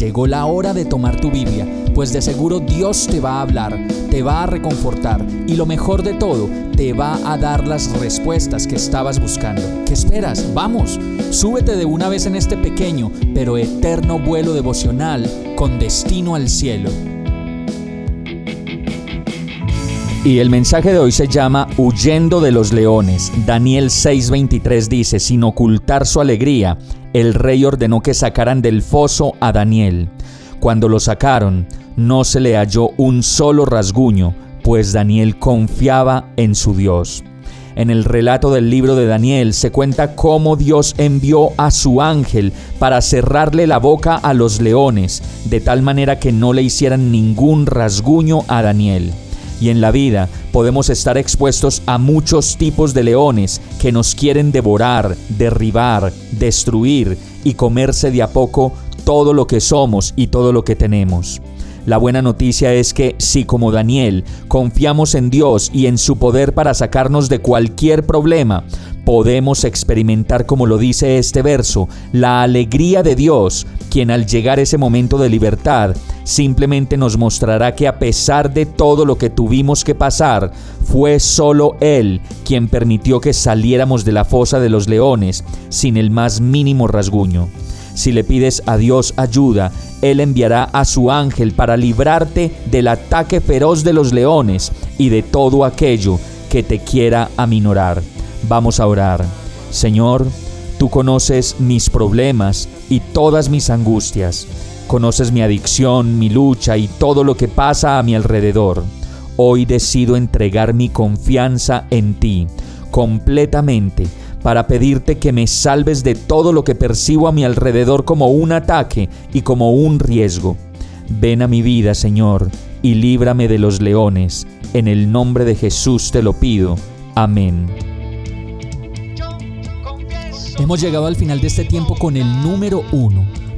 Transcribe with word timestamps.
Llegó 0.00 0.26
la 0.26 0.46
hora 0.46 0.72
de 0.72 0.86
tomar 0.86 1.20
tu 1.20 1.30
Biblia, 1.30 1.66
pues 1.94 2.10
de 2.10 2.22
seguro 2.22 2.58
Dios 2.58 3.06
te 3.06 3.20
va 3.20 3.32
a 3.32 3.42
hablar, 3.42 3.78
te 4.10 4.22
va 4.22 4.44
a 4.44 4.46
reconfortar 4.46 5.22
y 5.46 5.56
lo 5.56 5.66
mejor 5.66 6.02
de 6.02 6.14
todo, 6.14 6.48
te 6.74 6.94
va 6.94 7.18
a 7.30 7.36
dar 7.36 7.68
las 7.68 7.92
respuestas 8.00 8.66
que 8.66 8.76
estabas 8.76 9.20
buscando. 9.20 9.60
¿Qué 9.84 9.92
esperas? 9.92 10.54
Vamos, 10.54 10.98
súbete 11.28 11.76
de 11.76 11.84
una 11.84 12.08
vez 12.08 12.24
en 12.24 12.34
este 12.34 12.56
pequeño 12.56 13.12
pero 13.34 13.58
eterno 13.58 14.18
vuelo 14.18 14.54
devocional 14.54 15.30
con 15.54 15.78
destino 15.78 16.34
al 16.34 16.48
cielo. 16.48 16.88
Y 20.24 20.38
el 20.38 20.48
mensaje 20.48 20.92
de 20.92 20.98
hoy 20.98 21.12
se 21.12 21.28
llama 21.28 21.66
Huyendo 21.76 22.40
de 22.40 22.52
los 22.52 22.72
leones. 22.72 23.30
Daniel 23.44 23.90
6:23 23.90 24.88
dice, 24.88 25.18
sin 25.18 25.44
ocultar 25.44 26.06
su 26.06 26.20
alegría, 26.22 26.78
el 27.12 27.34
rey 27.34 27.64
ordenó 27.64 28.00
que 28.00 28.14
sacaran 28.14 28.62
del 28.62 28.82
foso 28.82 29.34
a 29.40 29.52
Daniel. 29.52 30.08
Cuando 30.60 30.88
lo 30.88 31.00
sacaron, 31.00 31.66
no 31.96 32.24
se 32.24 32.40
le 32.40 32.56
halló 32.56 32.90
un 32.96 33.22
solo 33.22 33.64
rasguño, 33.64 34.34
pues 34.62 34.92
Daniel 34.92 35.38
confiaba 35.38 36.28
en 36.36 36.54
su 36.54 36.74
Dios. 36.74 37.24
En 37.76 37.88
el 37.90 38.04
relato 38.04 38.52
del 38.52 38.68
libro 38.68 38.94
de 38.94 39.06
Daniel 39.06 39.54
se 39.54 39.70
cuenta 39.70 40.14
cómo 40.14 40.56
Dios 40.56 40.94
envió 40.98 41.50
a 41.56 41.70
su 41.70 42.02
ángel 42.02 42.52
para 42.78 43.00
cerrarle 43.00 43.66
la 43.66 43.78
boca 43.78 44.16
a 44.16 44.34
los 44.34 44.60
leones, 44.60 45.22
de 45.46 45.60
tal 45.60 45.82
manera 45.82 46.18
que 46.18 46.32
no 46.32 46.52
le 46.52 46.62
hicieran 46.62 47.10
ningún 47.10 47.66
rasguño 47.66 48.44
a 48.48 48.62
Daniel 48.62 49.12
y 49.60 49.68
en 49.68 49.80
la 49.80 49.90
vida 49.90 50.28
podemos 50.52 50.90
estar 50.90 51.18
expuestos 51.18 51.82
a 51.86 51.98
muchos 51.98 52.56
tipos 52.56 52.94
de 52.94 53.04
leones 53.04 53.60
que 53.80 53.92
nos 53.92 54.14
quieren 54.14 54.52
devorar, 54.52 55.16
derribar, 55.28 56.12
destruir 56.32 57.18
y 57.44 57.54
comerse 57.54 58.10
de 58.10 58.22
a 58.22 58.28
poco 58.28 58.72
todo 59.04 59.34
lo 59.34 59.46
que 59.46 59.60
somos 59.60 60.12
y 60.16 60.28
todo 60.28 60.52
lo 60.52 60.64
que 60.64 60.76
tenemos. 60.76 61.40
La 61.86 61.96
buena 61.96 62.20
noticia 62.20 62.74
es 62.74 62.92
que 62.92 63.14
si 63.18 63.44
como 63.44 63.72
Daniel 63.72 64.24
confiamos 64.48 65.14
en 65.14 65.30
Dios 65.30 65.70
y 65.72 65.86
en 65.86 65.96
su 65.96 66.18
poder 66.18 66.52
para 66.52 66.74
sacarnos 66.74 67.28
de 67.28 67.38
cualquier 67.38 68.04
problema, 68.04 68.64
podemos 69.04 69.64
experimentar, 69.64 70.44
como 70.44 70.66
lo 70.66 70.76
dice 70.76 71.18
este 71.18 71.42
verso, 71.42 71.88
la 72.12 72.42
alegría 72.42 73.02
de 73.02 73.16
Dios, 73.16 73.66
quien 73.90 74.10
al 74.10 74.26
llegar 74.26 74.60
ese 74.60 74.76
momento 74.76 75.16
de 75.16 75.30
libertad, 75.30 75.96
simplemente 76.24 76.96
nos 76.96 77.16
mostrará 77.16 77.74
que 77.74 77.88
a 77.88 77.98
pesar 77.98 78.52
de 78.52 78.66
todo 78.66 79.04
lo 79.04 79.16
que 79.16 79.30
tuvimos 79.30 79.84
que 79.84 79.94
pasar, 79.94 80.52
fue 80.84 81.20
solo 81.20 81.76
Él 81.80 82.20
quien 82.44 82.68
permitió 82.68 83.20
que 83.20 83.32
saliéramos 83.32 84.04
de 84.04 84.12
la 84.12 84.24
fosa 84.24 84.60
de 84.60 84.68
los 84.68 84.88
leones 84.88 85.44
sin 85.68 85.96
el 85.96 86.10
más 86.10 86.40
mínimo 86.40 86.86
rasguño. 86.86 87.48
Si 87.94 88.12
le 88.12 88.24
pides 88.24 88.62
a 88.66 88.76
Dios 88.76 89.14
ayuda, 89.16 89.72
Él 90.00 90.20
enviará 90.20 90.64
a 90.64 90.84
su 90.84 91.10
ángel 91.10 91.52
para 91.52 91.76
librarte 91.76 92.50
del 92.70 92.88
ataque 92.88 93.40
feroz 93.40 93.84
de 93.84 93.92
los 93.92 94.12
leones 94.12 94.72
y 94.98 95.08
de 95.08 95.22
todo 95.22 95.64
aquello 95.64 96.18
que 96.48 96.62
te 96.62 96.78
quiera 96.78 97.30
aminorar. 97.36 98.02
Vamos 98.48 98.80
a 98.80 98.86
orar. 98.86 99.24
Señor, 99.70 100.26
tú 100.78 100.88
conoces 100.88 101.56
mis 101.58 101.90
problemas 101.90 102.68
y 102.88 103.00
todas 103.00 103.48
mis 103.48 103.70
angustias. 103.70 104.46
Conoces 104.90 105.30
mi 105.30 105.40
adicción, 105.40 106.18
mi 106.18 106.30
lucha 106.30 106.76
y 106.76 106.88
todo 106.88 107.22
lo 107.22 107.36
que 107.36 107.46
pasa 107.46 108.00
a 108.00 108.02
mi 108.02 108.16
alrededor. 108.16 108.82
Hoy 109.36 109.64
decido 109.64 110.16
entregar 110.16 110.74
mi 110.74 110.88
confianza 110.88 111.86
en 111.90 112.14
ti 112.14 112.48
completamente 112.90 114.08
para 114.42 114.66
pedirte 114.66 115.18
que 115.18 115.30
me 115.30 115.46
salves 115.46 116.02
de 116.02 116.16
todo 116.16 116.52
lo 116.52 116.64
que 116.64 116.74
percibo 116.74 117.28
a 117.28 117.32
mi 117.32 117.44
alrededor 117.44 118.04
como 118.04 118.32
un 118.32 118.50
ataque 118.50 119.08
y 119.32 119.42
como 119.42 119.70
un 119.70 120.00
riesgo. 120.00 120.56
Ven 121.08 121.42
a 121.42 121.46
mi 121.46 121.62
vida, 121.62 121.94
Señor, 121.94 122.50
y 122.82 122.94
líbrame 122.94 123.46
de 123.46 123.58
los 123.58 123.80
leones. 123.80 124.44
En 124.74 124.88
el 124.88 125.12
nombre 125.12 125.44
de 125.44 125.54
Jesús 125.54 126.10
te 126.10 126.20
lo 126.20 126.32
pido. 126.32 126.74
Amén. 127.14 127.68
Hemos 130.58 130.80
llegado 130.80 131.06
al 131.06 131.14
final 131.14 131.40
de 131.40 131.46
este 131.46 131.64
tiempo 131.64 131.94
con 131.94 132.16
el 132.16 132.26
número 132.42 132.82
uno. 132.90 133.24